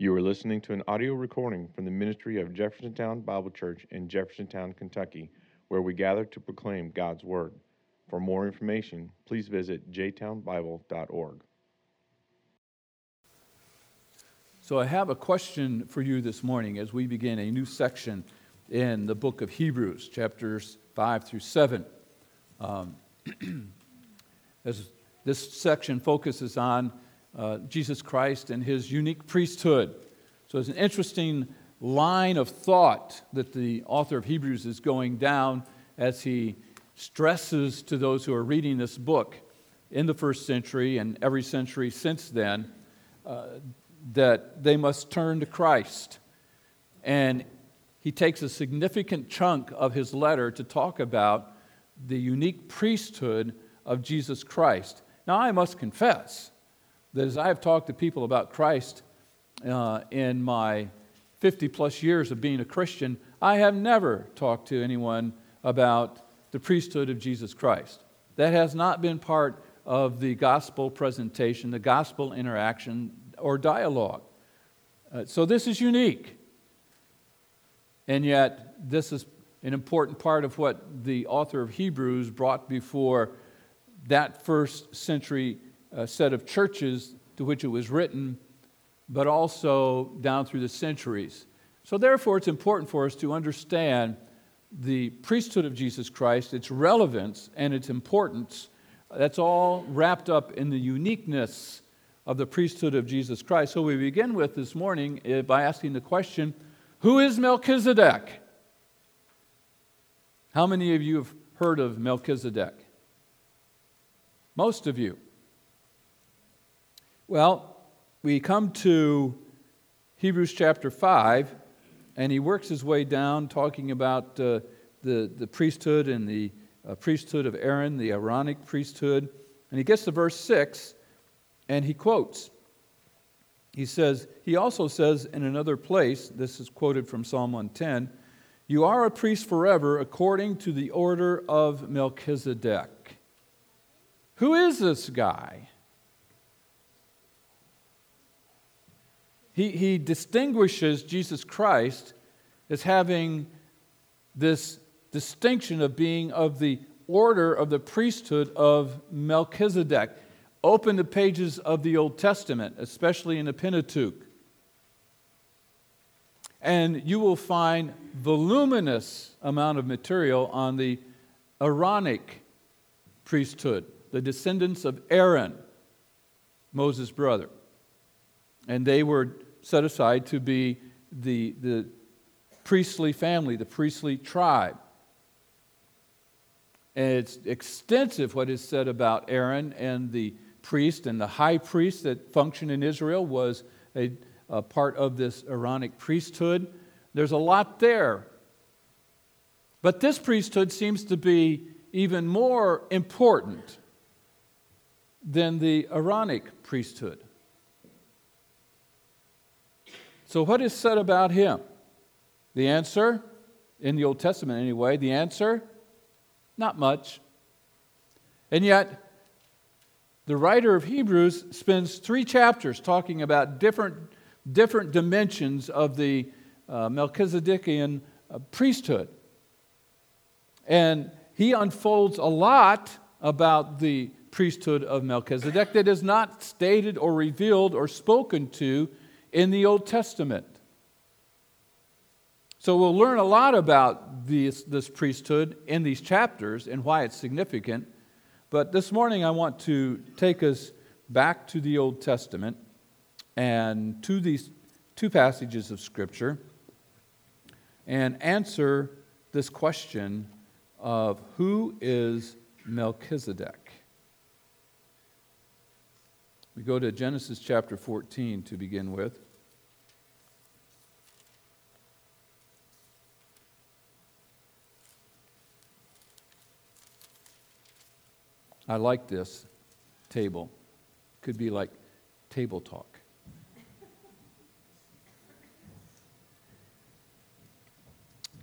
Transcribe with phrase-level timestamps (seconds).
[0.00, 4.06] You are listening to an audio recording from the ministry of Jeffersontown Bible Church in
[4.06, 5.28] Jeffersontown, Kentucky,
[5.66, 7.52] where we gather to proclaim God's Word.
[8.08, 11.40] For more information, please visit jtownbible.org.
[14.60, 18.22] So, I have a question for you this morning as we begin a new section
[18.70, 21.84] in the book of Hebrews, chapters 5 through 7.
[22.60, 22.94] Um,
[24.64, 24.90] as
[25.24, 26.92] this section focuses on
[27.38, 29.94] uh, Jesus Christ and his unique priesthood.
[30.48, 31.46] So it's an interesting
[31.80, 35.62] line of thought that the author of Hebrews is going down
[35.96, 36.56] as he
[36.96, 39.36] stresses to those who are reading this book
[39.90, 42.72] in the first century and every century since then
[43.24, 43.46] uh,
[44.12, 46.18] that they must turn to Christ.
[47.04, 47.44] And
[48.00, 51.52] he takes a significant chunk of his letter to talk about
[52.06, 53.54] the unique priesthood
[53.86, 55.02] of Jesus Christ.
[55.26, 56.50] Now, I must confess
[57.18, 59.02] that as I have talked to people about Christ
[59.66, 60.88] uh, in my
[61.40, 65.32] 50 plus years of being a Christian, I have never talked to anyone
[65.64, 66.20] about
[66.52, 68.04] the priesthood of Jesus Christ.
[68.36, 74.22] That has not been part of the gospel presentation, the gospel interaction, or dialogue.
[75.12, 76.36] Uh, so this is unique.
[78.06, 79.26] And yet, this is
[79.64, 83.32] an important part of what the author of Hebrews brought before
[84.06, 85.58] that first century
[85.94, 88.38] uh, set of churches to which it was written,
[89.08, 91.46] but also down through the centuries.
[91.84, 94.16] So, therefore, it's important for us to understand
[94.70, 98.68] the priesthood of Jesus Christ, its relevance and its importance.
[99.10, 101.80] That's all wrapped up in the uniqueness
[102.26, 103.72] of the priesthood of Jesus Christ.
[103.72, 106.52] So, we begin with this morning uh, by asking the question
[107.00, 108.42] Who is Melchizedek?
[110.52, 112.74] How many of you have heard of Melchizedek?
[114.56, 115.16] Most of you.
[117.30, 117.76] Well,
[118.22, 119.36] we come to
[120.16, 121.54] Hebrews chapter 5,
[122.16, 124.60] and he works his way down talking about uh,
[125.02, 126.50] the, the priesthood and the
[126.88, 129.28] uh, priesthood of Aaron, the Aaronic priesthood.
[129.70, 130.94] And he gets to verse 6,
[131.68, 132.48] and he quotes.
[133.74, 138.10] He says, he also says in another place, this is quoted from Psalm 110,
[138.68, 143.18] You are a priest forever according to the order of Melchizedek.
[144.36, 145.68] Who is this guy?
[149.58, 152.14] He, he distinguishes Jesus Christ
[152.70, 153.48] as having
[154.36, 154.78] this
[155.10, 160.10] distinction of being of the order of the priesthood of Melchizedek.
[160.62, 164.14] Open the pages of the Old Testament, especially in the Pentateuch,
[166.62, 171.00] and you will find voluminous amount of material on the
[171.60, 172.42] Aaronic
[173.24, 175.58] priesthood, the descendants of Aaron,
[176.72, 177.50] Moses' brother.
[178.68, 179.32] And they were
[179.62, 180.78] set aside to be
[181.12, 181.86] the, the
[182.64, 184.76] priestly family, the priestly tribe.
[186.94, 192.02] And it's extensive what is said about Aaron and the priest and the high priest
[192.02, 193.62] that functioned in Israel was
[193.94, 194.12] a,
[194.48, 196.66] a part of this Aaronic priesthood.
[197.14, 198.26] There's a lot there.
[199.80, 203.78] But this priesthood seems to be even more important
[205.24, 207.22] than the Aaronic priesthood.
[210.28, 211.60] So, what is said about him?
[212.54, 213.24] The answer,
[213.80, 215.62] in the Old Testament anyway, the answer,
[216.58, 217.22] not much.
[218.50, 219.10] And yet,
[220.26, 223.96] the writer of Hebrews spends three chapters talking about different,
[224.52, 226.28] different dimensions of the
[226.68, 229.08] uh, Melchizedekian uh, priesthood.
[230.66, 232.90] And he unfolds a lot
[233.22, 238.90] about the priesthood of Melchizedek that is not stated or revealed or spoken to
[239.32, 240.46] in the Old Testament.
[242.58, 247.16] So we'll learn a lot about this, this priesthood in these chapters and why it's
[247.16, 247.86] significant.
[248.50, 250.72] But this morning I want to take us
[251.08, 252.56] back to the Old Testament
[253.36, 254.50] and to these
[254.96, 256.38] two passages of Scripture
[257.86, 258.90] and answer
[259.32, 260.28] this question
[260.78, 262.36] of who is
[262.66, 263.67] Melchizedek?
[266.58, 269.20] We go to Genesis chapter 14 to begin with.
[278.66, 279.46] I like this
[280.10, 280.50] table.
[281.20, 281.70] Could be like
[282.28, 282.98] table talk.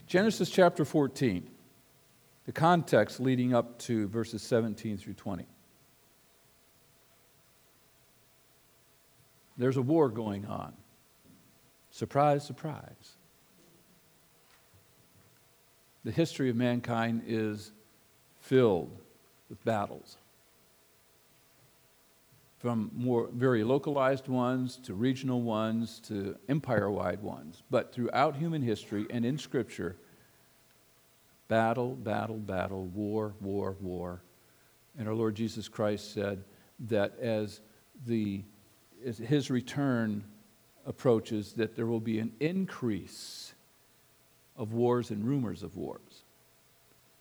[0.07, 1.50] Genesis chapter 14,
[2.45, 5.45] the context leading up to verses 17 through 20.
[9.57, 10.74] There's a war going on.
[11.92, 13.16] Surprise, surprise.
[16.04, 17.72] The history of mankind is
[18.40, 18.98] filled
[19.50, 20.18] with battles.
[22.60, 27.63] From more very localized ones to regional ones to empire wide ones.
[27.69, 29.96] But throughout human history and in Scripture,
[31.48, 34.22] battle, battle, battle, war, war, war.
[34.98, 36.44] And our Lord Jesus Christ said
[36.88, 37.62] that as,
[38.06, 38.44] the,
[39.06, 40.24] as his return
[40.86, 43.54] approaches, that there will be an increase
[44.57, 46.24] of wars and rumors of wars.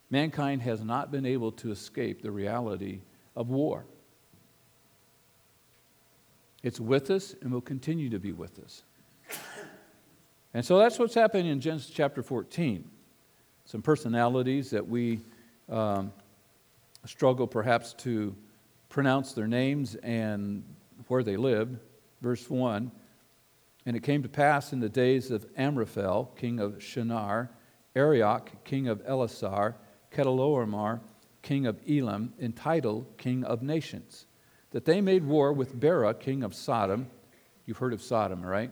[0.09, 3.01] Mankind has not been able to escape the reality
[3.35, 3.85] of war.
[6.63, 8.83] It's with us and will continue to be with us.
[10.53, 12.89] And so that's what's happening in Genesis chapter 14.
[13.65, 15.19] Some personalities that we
[15.69, 16.13] um,
[17.05, 18.33] struggle perhaps to
[18.87, 20.63] pronounce their names and
[21.07, 21.77] where they lived.
[22.21, 22.91] Verse 1
[23.85, 27.51] And it came to pass in the days of Amraphel, king of Shinar,
[27.95, 29.75] Arioch, king of Elasar,
[30.13, 30.99] Chedorlaomer,
[31.41, 34.25] king of Elam, Tidal, king of nations,
[34.71, 37.07] that they made war with Bera, king of Sodom.
[37.65, 38.71] You've heard of Sodom, right?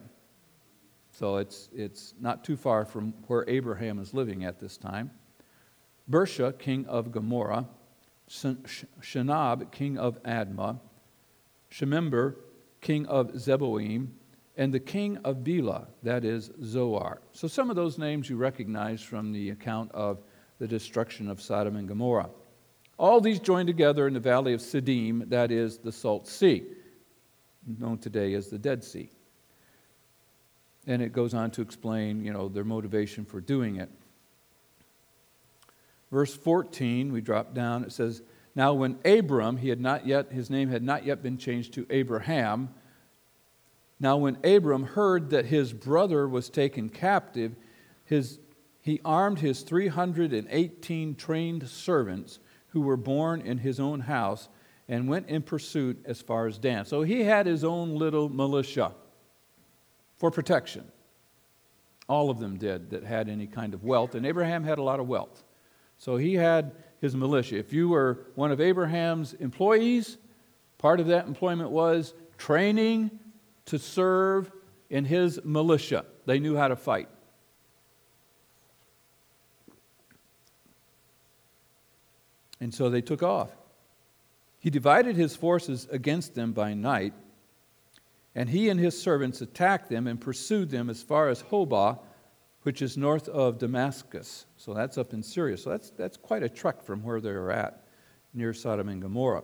[1.12, 5.12] So it's, it's not too far from where Abraham is living at this time.
[6.10, 7.68] Birsha, king of Gomorrah,
[8.30, 10.80] Shinab, king of Admah,
[11.74, 12.36] Shemeber,
[12.82, 14.10] king of Zeboim,
[14.56, 17.22] and the king of Bela, that is Zoar.
[17.32, 20.22] So some of those names you recognize from the account of
[20.60, 22.30] the destruction of Sodom and Gomorrah.
[23.00, 26.64] All these joined together in the valley of Siddim, that is the Salt Sea,
[27.80, 29.10] known today as the Dead Sea.
[30.86, 33.90] And it goes on to explain, you know, their motivation for doing it.
[36.12, 38.22] Verse 14, we drop down, it says,
[38.56, 41.88] Now when Abram, he had not yet, his name had not yet been changed to
[41.90, 42.70] Abraham.
[44.00, 47.56] Now when Abram heard that his brother was taken captive,
[48.06, 48.40] his,
[48.82, 52.40] he armed his 318 trained servants
[52.70, 54.50] who were born in his own house
[54.88, 56.86] and went in pursuit as far as Dan.
[56.86, 58.94] So he had his own little militia
[60.18, 60.84] for protection.
[62.10, 65.00] All of them did that had any kind of wealth, and Abraham had a lot
[65.00, 65.44] of wealth.
[65.98, 66.74] So he had
[67.04, 67.58] his militia.
[67.58, 70.18] If you were one of Abraham's employees,
[70.78, 73.12] part of that employment was training
[73.66, 74.50] to serve
[74.90, 76.06] in his militia.
[76.26, 77.10] They knew how to fight.
[82.62, 83.50] And so they took off.
[84.60, 87.14] He divided his forces against them by night,
[88.34, 92.00] and he and his servants attacked them and pursued them as far as Hobah
[92.64, 94.46] which is north of Damascus.
[94.58, 95.58] So that's up in Syria.
[95.58, 97.86] So that's, that's quite a trek from where they were at,
[98.34, 99.44] near Sodom and Gomorrah.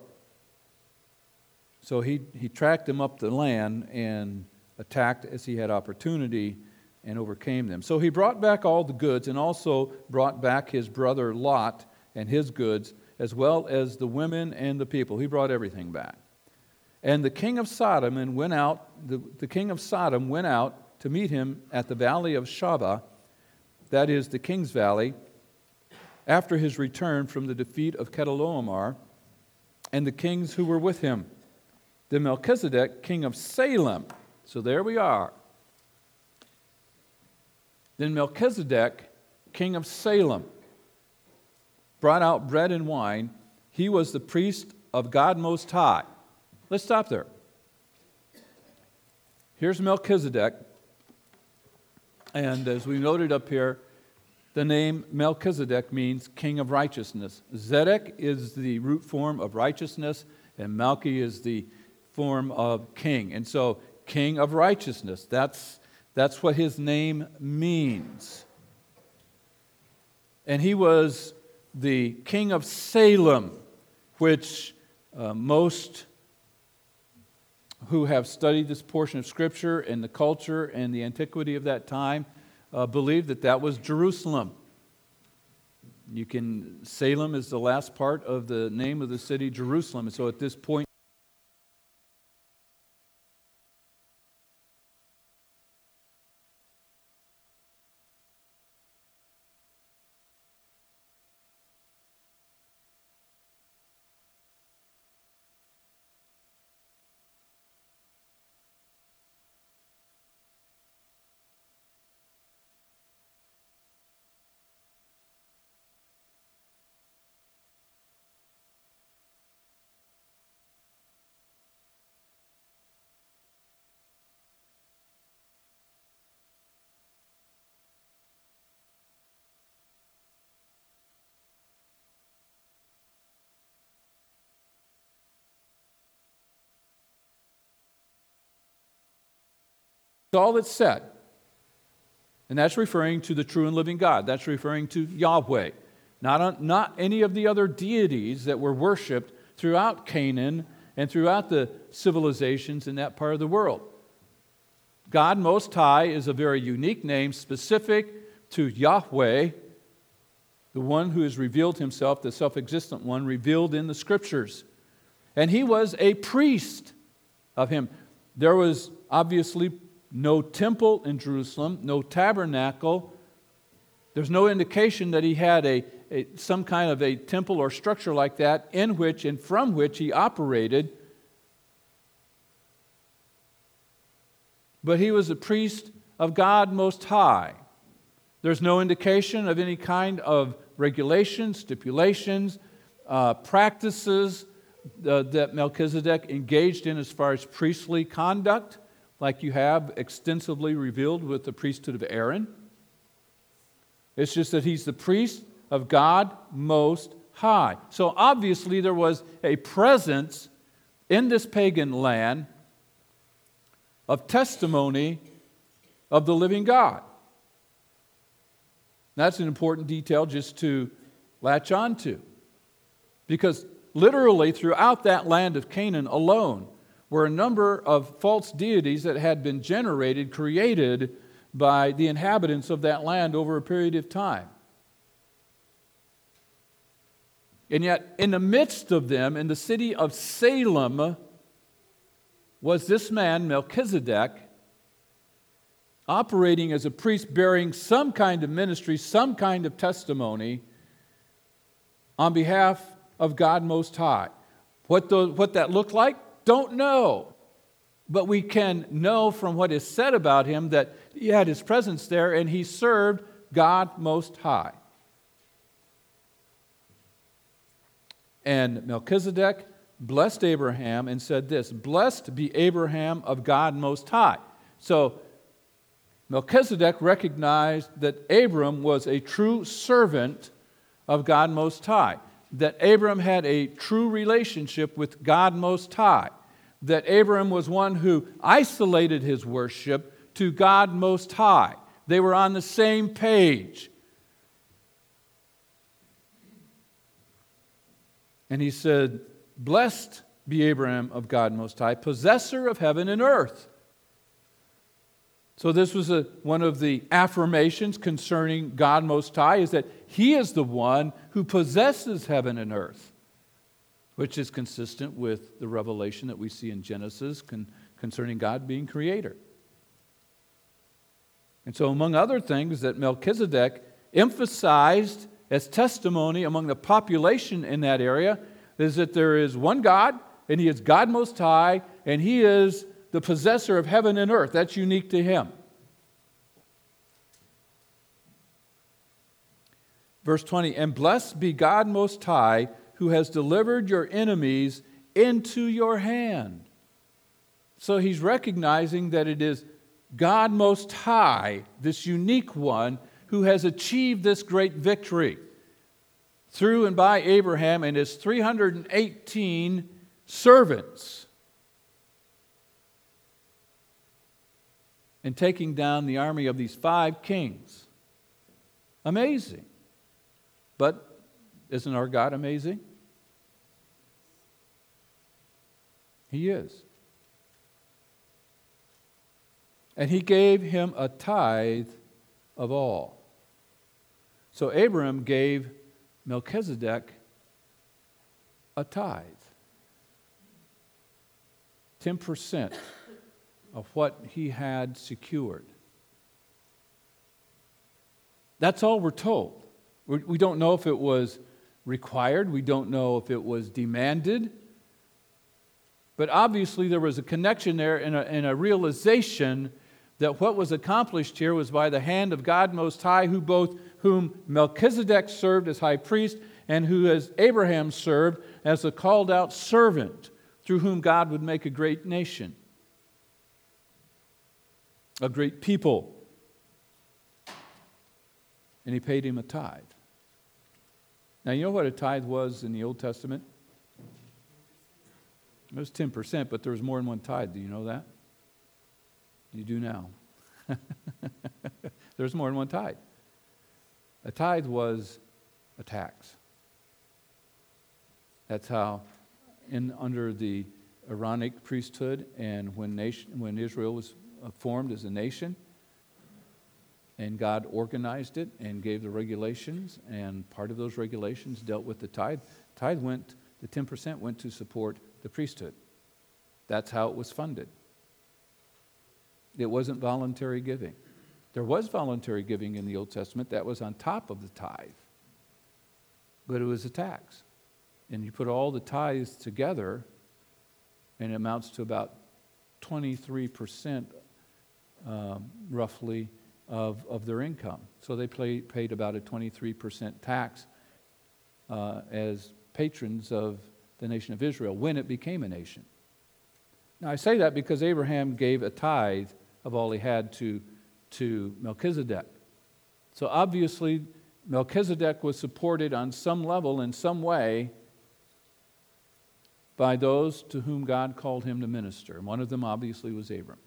[1.81, 4.45] So he, he tracked them up the land and
[4.77, 6.57] attacked as he had opportunity
[7.04, 7.81] and overcame them.
[7.81, 12.27] So he brought back all the goods and also brought back his brother Lot and
[12.27, 15.18] his goods, as well as the women and the people.
[15.18, 16.18] He brought everything back.
[17.01, 20.88] And the king of Sodom and went out, the, the king of Sodom went out
[21.00, 23.01] to meet him at the valley of Shaveh
[23.90, 25.13] that is the King's Valley,
[26.28, 28.96] after his return from the defeat of Chedorlaomer
[29.92, 31.25] and the kings who were with him.
[32.10, 34.06] The Melchizedek, king of Salem.
[34.46, 35.34] So there we are.
[37.98, 39.10] Then Melchizedek,
[39.53, 40.46] king of Salem,
[42.00, 43.32] brought out bread and wine.
[43.72, 46.03] He was the priest of God Most High.
[46.70, 47.25] Let's stop there.
[49.56, 50.53] Here's Melchizedek,
[52.33, 53.79] and as we noted up here,
[54.53, 57.41] the name Melchizedek means king of righteousness.
[57.55, 60.25] Zedek is the root form of righteousness,
[60.57, 61.65] and Malchi is the
[62.12, 63.33] form of king.
[63.33, 65.79] And so, king of righteousness, that's,
[66.15, 68.45] that's what his name means.
[70.45, 71.33] And he was
[71.74, 73.59] the king of Salem,
[74.17, 74.74] which
[75.15, 76.05] uh, most
[77.88, 81.88] who have studied this portion of Scripture and the culture and the antiquity of that
[81.88, 82.25] time
[82.74, 84.51] uh, believe that that was Jerusalem.
[86.12, 90.07] You can, Salem is the last part of the name of the city, Jerusalem.
[90.07, 90.88] And so at this point,
[140.38, 141.03] all it said.
[142.50, 144.25] And that's referring to the true and living God.
[144.25, 145.71] That's referring to Yahweh,
[146.21, 150.65] not, not any of the other deities that were worshiped throughout Canaan
[150.98, 153.81] and throughout the civilizations in that part of the world.
[155.09, 159.50] God Most High is a very unique name specific to Yahweh,
[160.74, 164.63] the one who has revealed himself, the self existent one, revealed in the scriptures.
[165.36, 166.93] And he was a priest
[167.55, 167.89] of him.
[168.36, 169.71] There was obviously
[170.12, 173.13] no temple in Jerusalem, no tabernacle.
[174.13, 178.13] There's no indication that he had a, a, some kind of a temple or structure
[178.13, 180.92] like that in which and from which he operated.
[184.84, 187.54] But he was a priest of God Most High.
[188.42, 192.58] There's no indication of any kind of regulations, stipulations,
[193.06, 194.46] uh, practices
[195.06, 198.78] uh, that Melchizedek engaged in as far as priestly conduct
[199.19, 202.47] like you have extensively revealed with the priesthood of Aaron.
[204.15, 207.77] It's just that he's the priest of God Most High.
[207.89, 210.49] So obviously, there was a presence
[211.07, 212.47] in this pagan land
[214.07, 215.19] of testimony
[216.11, 217.01] of the living God.
[219.15, 220.89] That's an important detail just to
[221.41, 222.21] latch on to.
[223.27, 226.67] Because literally, throughout that land of Canaan alone,
[227.10, 231.16] were a number of false deities that had been generated, created
[231.54, 234.48] by the inhabitants of that land over a period of time.
[237.72, 241.18] And yet, in the midst of them, in the city of Salem,
[242.62, 244.32] was this man, Melchizedek,
[246.08, 250.62] operating as a priest, bearing some kind of ministry, some kind of testimony
[252.18, 252.84] on behalf
[253.20, 254.30] of God Most High.
[254.88, 257.34] What, the, what that looked like, don't know.
[258.08, 262.08] But we can know from what is said about him that he had his presence
[262.08, 264.72] there and he served God Most High.
[268.43, 269.67] And Melchizedek
[270.00, 274.38] blessed Abraham and said this Blessed be Abraham of God Most High.
[274.79, 275.19] So
[276.29, 280.51] Melchizedek recognized that Abram was a true servant
[281.08, 282.17] of God Most High,
[282.51, 286.29] that Abram had a true relationship with God Most High
[286.82, 291.75] that Abram was one who isolated his worship to God Most High.
[292.08, 293.91] They were on the same page.
[298.50, 299.20] And he said,
[299.58, 303.68] Blessed be Abraham of God Most High, possessor of heaven and earth.
[305.60, 310.36] So, this was a, one of the affirmations concerning God Most High is that He
[310.36, 313.12] is the one who possesses heaven and earth
[314.16, 318.86] which is consistent with the revelation that we see in Genesis con- concerning God being
[318.86, 319.36] creator.
[321.66, 328.00] And so, among other things that Melchizedek emphasized as testimony among the population in that
[328.00, 328.39] area
[328.78, 330.16] is that there is one God,
[330.48, 334.51] and He is God Most High, and He is the possessor of heaven and earth.
[334.51, 335.51] That's unique to Him.
[340.24, 344.84] Verse 20, and blessed be God Most High who has delivered your enemies
[345.16, 346.66] into your hand.
[347.78, 349.63] So he's recognizing that it is
[350.16, 355.38] God Most High, this unique one, who has achieved this great victory
[356.50, 359.89] through and by Abraham and his 318
[360.25, 361.28] servants.
[365.23, 367.88] And taking down the army of these five kings.
[369.03, 369.65] Amazing.
[370.77, 371.21] But
[371.69, 372.79] isn't our God amazing?
[376.31, 376.83] He is.
[379.97, 381.89] And he gave him a tithe
[382.55, 383.19] of all.
[384.51, 385.69] So Abram gave
[386.25, 387.13] Melchizedek
[388.77, 389.23] a tithe
[392.03, 392.73] 10%
[393.79, 395.65] of what he had secured.
[398.59, 399.63] That's all we're told.
[400.05, 401.39] We don't know if it was
[401.86, 404.51] required, we don't know if it was demanded.
[406.17, 409.71] But obviously, there was a connection there and a, and a realization
[410.17, 413.79] that what was accomplished here was by the hand of God Most High, who both
[414.00, 419.53] whom Melchizedek served as high priest and who as Abraham served as a called out
[419.53, 420.31] servant
[420.63, 422.55] through whom God would make a great nation,
[425.21, 426.15] a great people.
[428.85, 429.83] And he paid him a tithe.
[431.45, 433.43] Now, you know what a tithe was in the Old Testament?
[435.71, 437.53] It was 10%, but there was more than one tithe.
[437.53, 438.05] Do you know that?
[439.53, 440.09] You do now.
[442.17, 442.97] There's more than one tithe.
[444.25, 445.19] A tithe was
[445.77, 446.35] a tax.
[448.47, 449.01] That's how,
[449.69, 450.65] in, under the
[451.09, 455.55] Aaronic priesthood, and when, nation, when Israel was Uh, formed as a nation,
[457.17, 462.00] and God organized it and gave the regulations, and part of those regulations dealt with
[462.00, 462.39] the tithe.
[462.75, 465.74] Tithe went, the 10% went to support the priesthood.
[466.67, 467.67] That's how it was funded.
[469.58, 470.93] It wasn't voluntary giving.
[471.51, 474.88] There was voluntary giving in the Old Testament, that was on top of the tithe,
[476.48, 477.43] but it was a tax.
[478.10, 480.05] And you put all the tithes together,
[481.19, 482.15] and it amounts to about
[482.81, 484.05] 23%
[485.08, 486.29] um, roughly
[486.68, 487.82] of, of their income.
[488.01, 490.68] So they play, paid about a 23% tax
[491.70, 493.60] uh, as patrons of
[494.00, 495.84] the nation of Israel when it became a nation.
[497.01, 499.29] Now, I say that because Abraham gave a tithe
[499.63, 500.62] of all he had to,
[501.12, 502.25] to Melchizedek.
[503.13, 504.06] So obviously,
[504.48, 507.72] Melchizedek was supported on some level, in some way,
[509.77, 512.18] by those to whom God called him to minister.
[512.18, 513.60] And one of them obviously was Abram.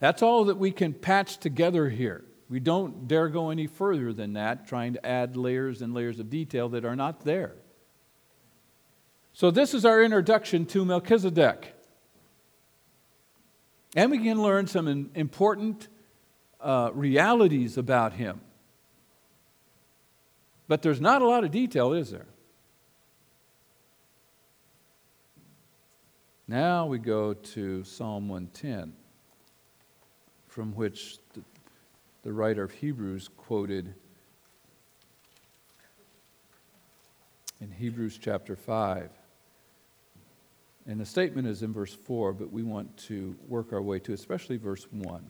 [0.00, 2.24] That's all that we can patch together here.
[2.48, 6.30] We don't dare go any further than that, trying to add layers and layers of
[6.30, 7.54] detail that are not there.
[9.32, 11.74] So, this is our introduction to Melchizedek.
[13.94, 15.88] And we can learn some important
[16.60, 18.40] uh, realities about him.
[20.66, 22.26] But there's not a lot of detail, is there?
[26.46, 28.92] Now we go to Psalm 110,
[30.58, 31.42] from which the,
[32.24, 33.94] the writer of Hebrews quoted
[37.60, 39.08] in Hebrews chapter 5.
[40.88, 44.12] And the statement is in verse 4, but we want to work our way to
[44.12, 45.24] especially verse 1.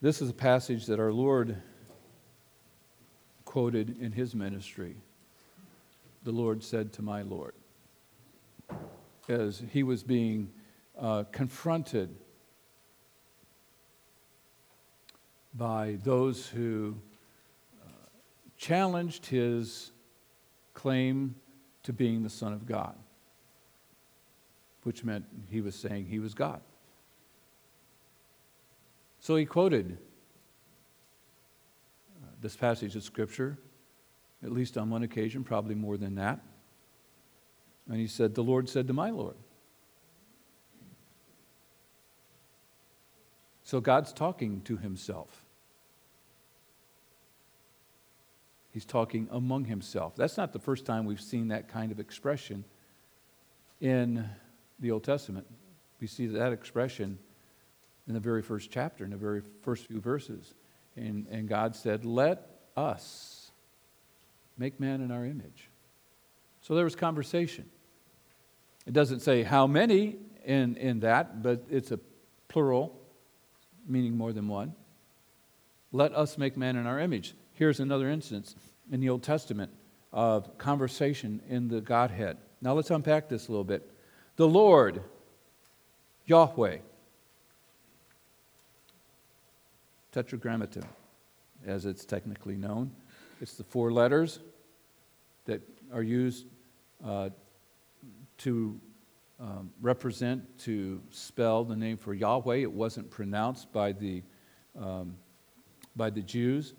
[0.00, 1.60] This is a passage that our Lord
[3.44, 4.94] quoted in his ministry
[6.22, 7.54] the Lord said to my Lord.
[9.28, 10.50] As he was being
[10.98, 12.14] uh, confronted
[15.54, 16.96] by those who
[17.82, 17.88] uh,
[18.56, 19.90] challenged his
[20.74, 21.34] claim
[21.82, 22.94] to being the Son of God,
[24.84, 26.60] which meant he was saying he was God.
[29.20, 29.98] So he quoted
[32.22, 33.58] uh, this passage of Scripture
[34.44, 36.40] at least on one occasion, probably more than that.
[37.88, 39.36] And he said, The Lord said to my Lord.
[43.62, 45.42] So God's talking to himself.
[48.70, 50.14] He's talking among himself.
[50.16, 52.64] That's not the first time we've seen that kind of expression
[53.80, 54.28] in
[54.78, 55.46] the Old Testament.
[56.00, 57.18] We see that expression
[58.06, 60.54] in the very first chapter, in the very first few verses.
[60.94, 62.46] And, and God said, Let
[62.76, 63.46] us
[64.58, 65.68] Make man in our image.
[66.62, 67.68] So there was conversation.
[68.86, 71.98] It doesn't say how many in, in that, but it's a
[72.48, 72.98] plural,
[73.86, 74.74] meaning more than one.
[75.92, 77.34] Let us make man in our image.
[77.54, 78.54] Here's another instance
[78.90, 79.72] in the Old Testament
[80.12, 82.38] of conversation in the Godhead.
[82.60, 83.90] Now let's unpack this a little bit.
[84.36, 85.02] The Lord,
[86.26, 86.78] Yahweh,
[90.12, 90.84] Tetragrammaton,
[91.66, 92.90] as it's technically known.
[93.40, 94.38] It's the four letters
[95.44, 95.60] that
[95.92, 96.46] are used
[97.04, 97.30] uh,
[98.38, 98.80] to
[99.40, 102.56] um, represent, to spell the name for Yahweh.
[102.56, 104.22] It wasn't pronounced by the,
[104.80, 105.16] um,
[105.94, 106.74] by the Jews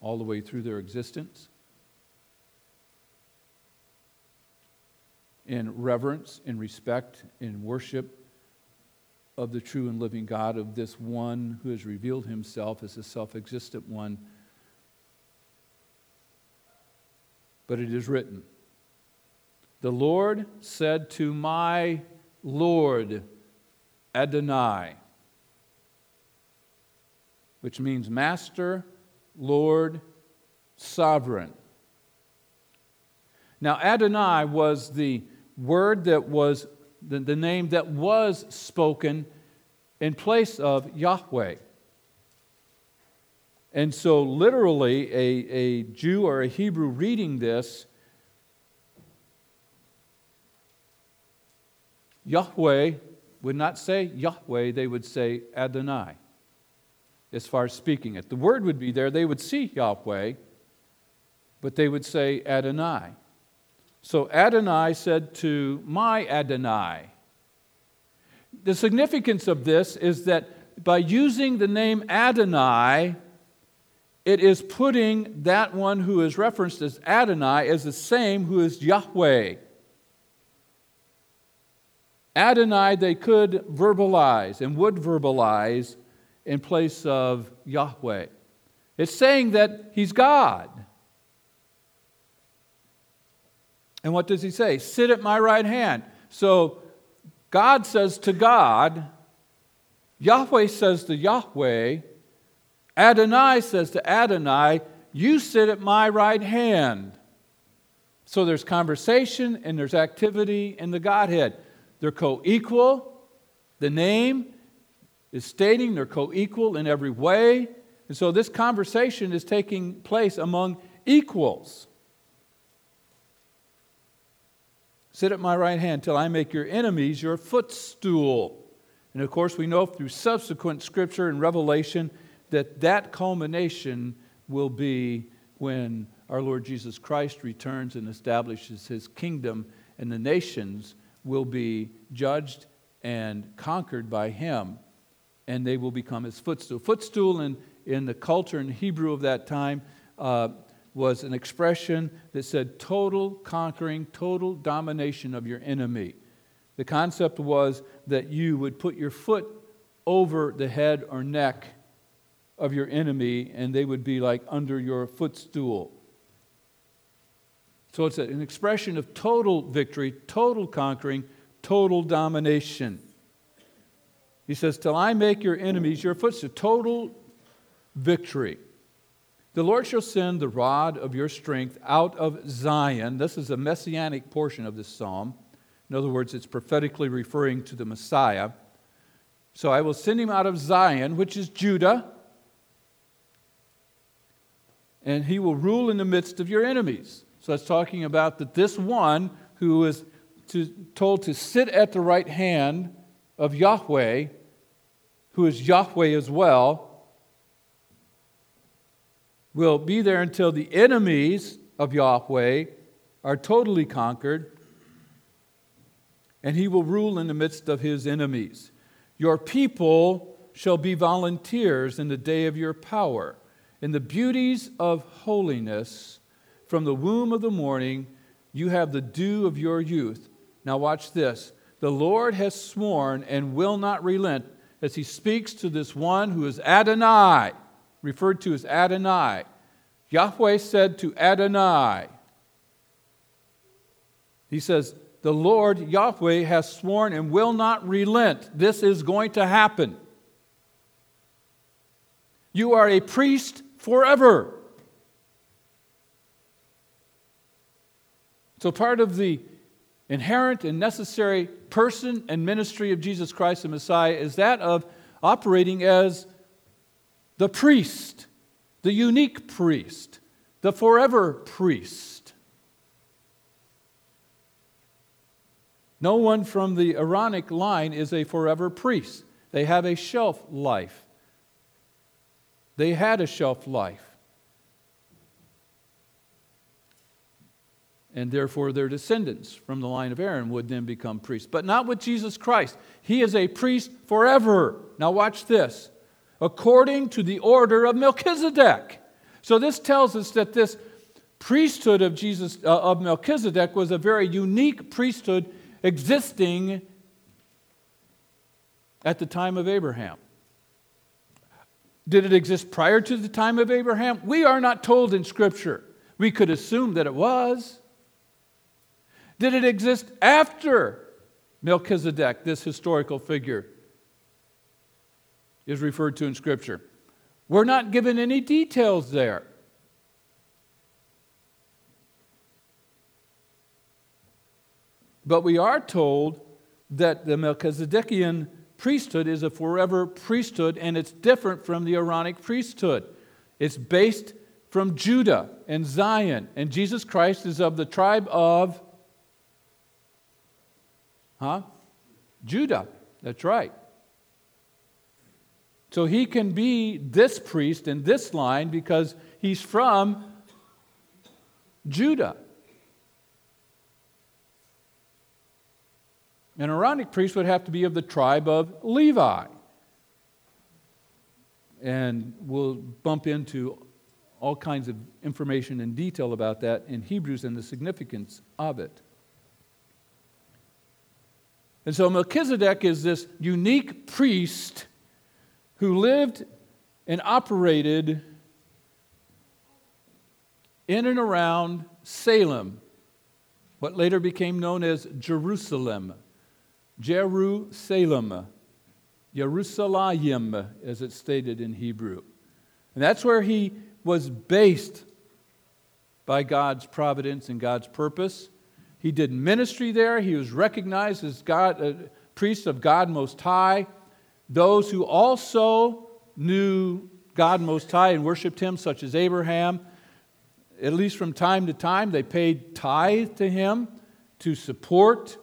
[0.00, 1.48] all the way through their existence.
[5.46, 8.24] In reverence, in respect, in worship
[9.38, 13.02] of the true and living God, of this one who has revealed himself as a
[13.02, 14.18] self existent one
[17.66, 18.42] but it is written
[19.80, 22.00] The Lord said to my
[22.42, 23.22] Lord
[24.14, 24.94] Adonai,
[27.60, 28.84] which means master,
[29.36, 30.00] Lord,
[30.76, 31.52] sovereign.
[33.60, 35.22] Now, Adonai was the
[35.56, 36.66] word that was,
[37.06, 39.26] the, the name that was spoken
[40.00, 41.56] in place of Yahweh.
[43.72, 47.86] And so, literally, a, a Jew or a Hebrew reading this,
[52.26, 52.92] Yahweh
[53.40, 56.16] would not say Yahweh, they would say Adonai,
[57.32, 58.28] as far as speaking it.
[58.28, 60.32] The word would be there, they would see Yahweh,
[61.60, 63.12] but they would say Adonai.
[64.02, 67.10] So Adonai said to my Adonai,
[68.64, 73.14] the significance of this is that by using the name Adonai,
[74.24, 78.82] it is putting that one who is referenced as Adonai as the same who is
[78.82, 79.54] Yahweh.
[82.36, 85.96] Adonai, they could verbalize and would verbalize
[86.44, 88.26] in place of Yahweh.
[88.98, 90.70] It's saying that he's God.
[94.04, 94.78] And what does he say?
[94.78, 96.04] Sit at my right hand.
[96.28, 96.82] So
[97.50, 99.08] God says to God,
[100.18, 101.98] Yahweh says to Yahweh,
[102.96, 104.80] Adonai says to Adonai,
[105.12, 107.12] You sit at my right hand.
[108.24, 111.58] So there's conversation and there's activity in the Godhead.
[112.00, 113.12] They're co equal.
[113.78, 114.46] The name
[115.32, 117.68] is stating they're co equal in every way.
[118.08, 121.88] And so this conversation is taking place among equals.
[125.12, 128.62] Sit at my right hand till I make your enemies your footstool.
[129.14, 132.10] And of course, we know through subsequent scripture and revelation
[132.50, 134.14] that that culmination
[134.46, 139.66] will be when our Lord Jesus Christ returns and establishes his kingdom,
[139.98, 140.94] and the nations
[141.26, 142.66] will be judged
[143.02, 144.78] and conquered by him,
[145.46, 146.78] and they will become his footstool.
[146.78, 149.82] Footstool in, in the culture in Hebrew of that time
[150.18, 150.48] uh,
[150.94, 156.14] was an expression that said total conquering, total domination of your enemy.
[156.76, 159.46] The concept was that you would put your foot
[160.06, 161.66] over the head or neck
[162.58, 165.92] of your enemy, and they would be like under your footstool.
[167.96, 171.24] So it's an expression of total victory, total conquering,
[171.62, 173.00] total domination.
[174.46, 176.50] He says, Till I make your enemies your footstool.
[176.50, 177.10] Total
[177.94, 178.58] victory.
[179.54, 183.16] The Lord shall send the rod of your strength out of Zion.
[183.16, 185.32] This is a messianic portion of this psalm.
[185.88, 188.50] In other words, it's prophetically referring to the Messiah.
[189.54, 192.12] So I will send him out of Zion, which is Judah,
[195.02, 197.22] and he will rule in the midst of your enemies.
[197.46, 199.30] So it's talking about that this one
[199.60, 200.04] who is
[200.48, 202.92] to, told to sit at the right hand
[203.38, 204.26] of Yahweh,
[205.30, 207.06] who is Yahweh as well,
[209.54, 212.64] will be there until the enemies of Yahweh
[213.22, 214.58] are totally conquered,
[216.42, 218.72] and he will rule in the midst of his enemies.
[219.18, 223.36] Your people shall be volunteers in the day of your power.
[223.80, 226.18] In the beauties of holiness,
[226.66, 228.06] from the womb of the morning,
[228.52, 230.28] you have the dew of your youth.
[230.64, 231.52] Now, watch this.
[231.80, 234.46] The Lord has sworn and will not relent
[234.82, 237.52] as he speaks to this one who is Adonai,
[238.02, 239.44] referred to as Adonai.
[240.10, 242.06] Yahweh said to Adonai,
[244.48, 248.48] He says, The Lord Yahweh has sworn and will not relent.
[248.56, 249.96] This is going to happen.
[252.52, 254.54] You are a priest forever.
[258.66, 259.38] So, part of the
[260.08, 264.84] inherent and necessary person and ministry of Jesus Christ the Messiah is that of
[265.22, 266.26] operating as
[267.38, 268.26] the priest,
[268.82, 270.18] the unique priest,
[270.62, 272.32] the forever priest.
[276.00, 279.22] No one from the Aaronic line is a forever priest.
[279.52, 281.04] They have a shelf life.
[282.76, 284.15] They had a shelf life.
[288.16, 291.46] And therefore, their descendants from the line of Aaron would then become priests.
[291.46, 292.78] But not with Jesus Christ.
[293.02, 294.80] He is a priest forever.
[294.98, 295.90] Now, watch this.
[296.40, 299.00] According to the order of Melchizedek.
[299.42, 300.78] So, this tells us that this
[301.38, 305.52] priesthood of Jesus uh, of Melchizedek was a very unique priesthood
[305.82, 306.80] existing
[309.04, 310.16] at the time of Abraham.
[312.08, 314.22] Did it exist prior to the time of Abraham?
[314.24, 315.84] We are not told in Scripture.
[316.16, 317.78] We could assume that it was.
[319.38, 321.08] Did it exist after
[321.62, 323.66] Melchizedek, this historical figure,
[325.66, 326.80] is referred to in Scripture?
[327.48, 329.42] We're not given any details there.
[335.24, 336.40] But we are told
[336.90, 338.46] that the Melchizedekian
[338.78, 343.04] priesthood is a forever priesthood, and it's different from the Aaronic priesthood.
[343.58, 344.34] It's based
[344.70, 348.80] from Judah and Zion, and Jesus Christ is of the tribe of,
[351.38, 351.62] huh?
[352.44, 352.88] Judah.
[353.22, 353.72] That's right.
[355.90, 360.24] So he can be this priest in this line because he's from
[361.88, 362.36] Judah.
[366.58, 369.46] An Aaronic priest would have to be of the tribe of Levi.
[371.82, 373.86] And we'll bump into
[374.40, 379.02] all kinds of information and detail about that in Hebrews and the significance of it.
[381.86, 384.88] And so Melchizedek is this unique priest
[385.76, 386.44] who lived
[387.06, 388.22] and operated
[390.88, 392.80] in and around Salem,
[393.78, 396.14] what later became known as Jerusalem.
[396.98, 398.46] Jerusalem.
[399.34, 402.22] Jerusalem, as it's stated in Hebrew.
[402.94, 403.72] And that's where he
[404.02, 405.04] was based
[406.24, 408.48] by God's providence and God's purpose.
[409.06, 410.20] He did ministry there.
[410.20, 411.94] He was recognized as God, a
[412.34, 413.86] priest of God Most High.
[414.48, 419.78] Those who also knew God Most High and worshiped Him, such as Abraham,
[420.82, 423.86] at least from time to time, they paid tithe to him
[424.40, 425.36] to support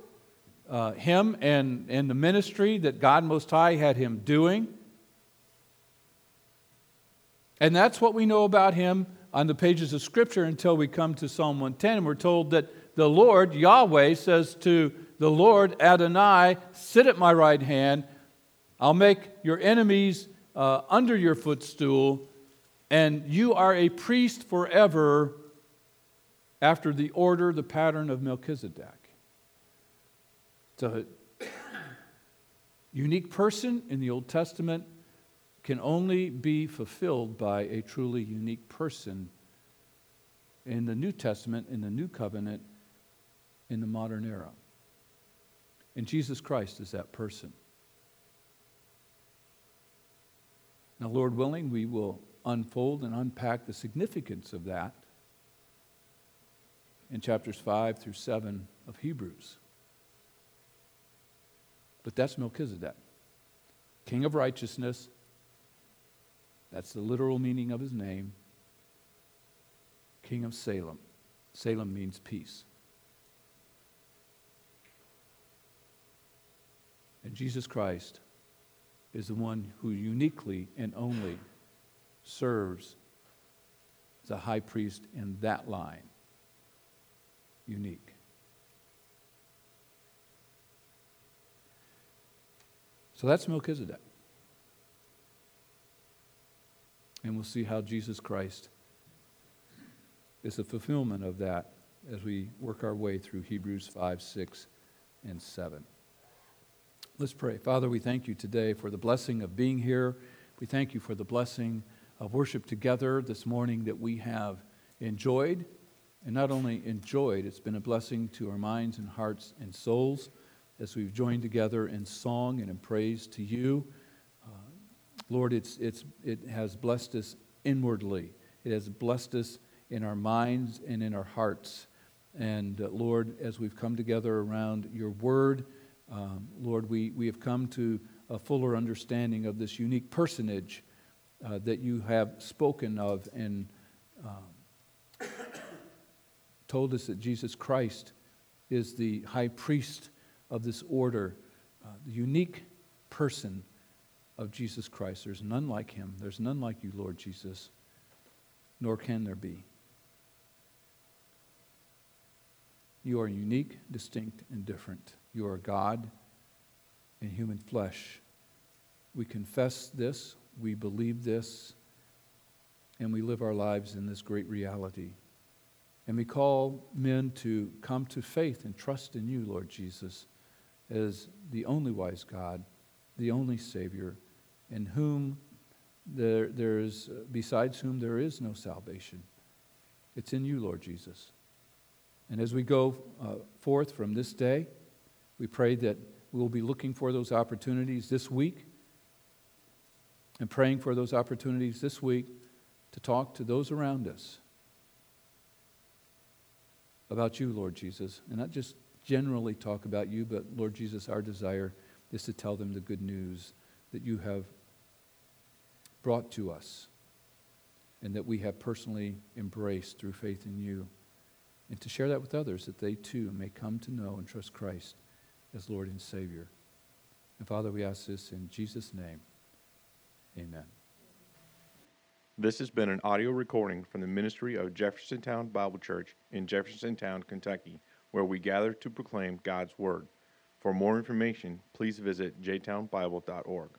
[0.70, 4.68] uh, him and, and the ministry that God Most High had him doing.
[7.62, 11.16] And that's what we know about him on the pages of Scripture until we come
[11.16, 12.00] to Psalm 110.
[12.00, 17.34] And we're told that the Lord, Yahweh, says to the Lord, Adonai, sit at my
[17.34, 18.04] right hand.
[18.80, 22.30] I'll make your enemies uh, under your footstool
[22.94, 25.34] and you are a priest forever
[26.62, 29.10] after the order, the pattern of Melchizedek.
[30.74, 31.06] It's a
[32.92, 34.84] unique person in the Old Testament
[35.64, 39.30] can only be fulfilled by a truly unique person
[40.66, 42.62] in the New Testament, in the New Covenant,
[43.74, 44.52] in the modern era.
[45.96, 47.52] And Jesus Christ is that person.
[51.00, 54.94] Now, Lord willing, we will unfold and unpack the significance of that
[57.12, 59.58] in chapters 5 through 7 of Hebrews.
[62.04, 62.96] But that's Melchizedek,
[64.06, 65.10] king of righteousness.
[66.72, 68.34] That's the literal meaning of his name.
[70.24, 70.98] King of Salem.
[71.54, 72.64] Salem means peace.
[77.34, 78.20] Jesus Christ
[79.14, 81.38] is the one who uniquely and only
[82.24, 82.96] serves
[84.24, 86.04] as a high priest in that line.
[87.68, 88.14] Unique.
[93.14, 94.02] So that's Melchizedek.
[97.24, 98.70] And we'll see how Jesus Christ
[100.44, 101.72] is the fulfillment of that
[102.12, 104.68] as we work our way through Hebrews 5, 6,
[105.24, 105.86] and 7.
[107.20, 107.60] Let's pray.
[107.60, 110.18] Father, we thank you today for the blessing of being here.
[110.60, 111.84] We thank you for the blessing
[112.20, 114.64] of worship together this morning that we have
[115.00, 115.64] enjoyed.
[116.26, 120.32] And not only enjoyed, it's been a blessing to our minds and hearts and souls
[120.80, 123.86] as we've joined together in song and in praise to you.
[124.44, 124.72] Uh,
[125.30, 128.32] Lord, it's, it's, it has blessed us inwardly,
[128.64, 129.60] it has blessed us
[129.92, 131.86] in our minds and in our hearts.
[132.36, 135.68] And uh, Lord, as we've come together around your word,
[136.12, 140.84] um, Lord, we, we have come to a fuller understanding of this unique personage
[141.46, 143.68] uh, that you have spoken of and
[144.24, 145.28] um,
[146.68, 148.14] told us that Jesus Christ
[148.70, 150.10] is the high priest
[150.50, 151.36] of this order,
[151.84, 152.64] uh, the unique
[153.10, 153.64] person
[154.38, 155.26] of Jesus Christ.
[155.26, 156.16] There's none like him.
[156.20, 157.70] There's none like you, Lord Jesus,
[158.82, 159.64] nor can there be.
[163.04, 165.14] You are unique, distinct, and different.
[165.34, 166.10] You are God
[167.22, 168.22] in human flesh.
[169.16, 171.74] We confess this we believe this,
[173.00, 175.12] and we live our lives in this great reality.
[176.08, 180.28] And we call men to come to faith and trust in you, Lord Jesus,
[180.90, 182.64] as the only wise God,
[183.18, 184.18] the only Savior,
[184.70, 185.38] in whom
[186.06, 189.24] there, there is, besides whom there is no salvation.
[190.16, 191.32] It's in you, Lord Jesus.
[192.30, 194.68] And as we go uh, forth from this day,
[195.40, 195.98] we pray that
[196.32, 198.66] we'll be looking for those opportunities this week
[200.40, 202.28] and praying for those opportunities this week
[202.92, 204.40] to talk to those around us
[207.10, 211.22] about you, Lord Jesus, and not just generally talk about you, but Lord Jesus, our
[211.22, 211.74] desire
[212.12, 213.54] is to tell them the good news
[213.92, 214.46] that you have
[216.02, 216.88] brought to us
[218.02, 220.86] and that we have personally embraced through faith in you,
[221.70, 224.52] and to share that with others that they too may come to know and trust
[224.52, 224.96] Christ
[225.56, 226.48] as Lord and Savior.
[227.40, 229.20] And Father, we ask this in Jesus' name.
[230.38, 230.66] Amen.
[232.38, 237.26] This has been an audio recording from the ministry of Jeffersontown Bible Church in Jeffersontown,
[237.28, 237.80] Kentucky,
[238.12, 240.08] where we gather to proclaim God's Word.
[240.60, 243.70] For more information, please visit jtownbible.org.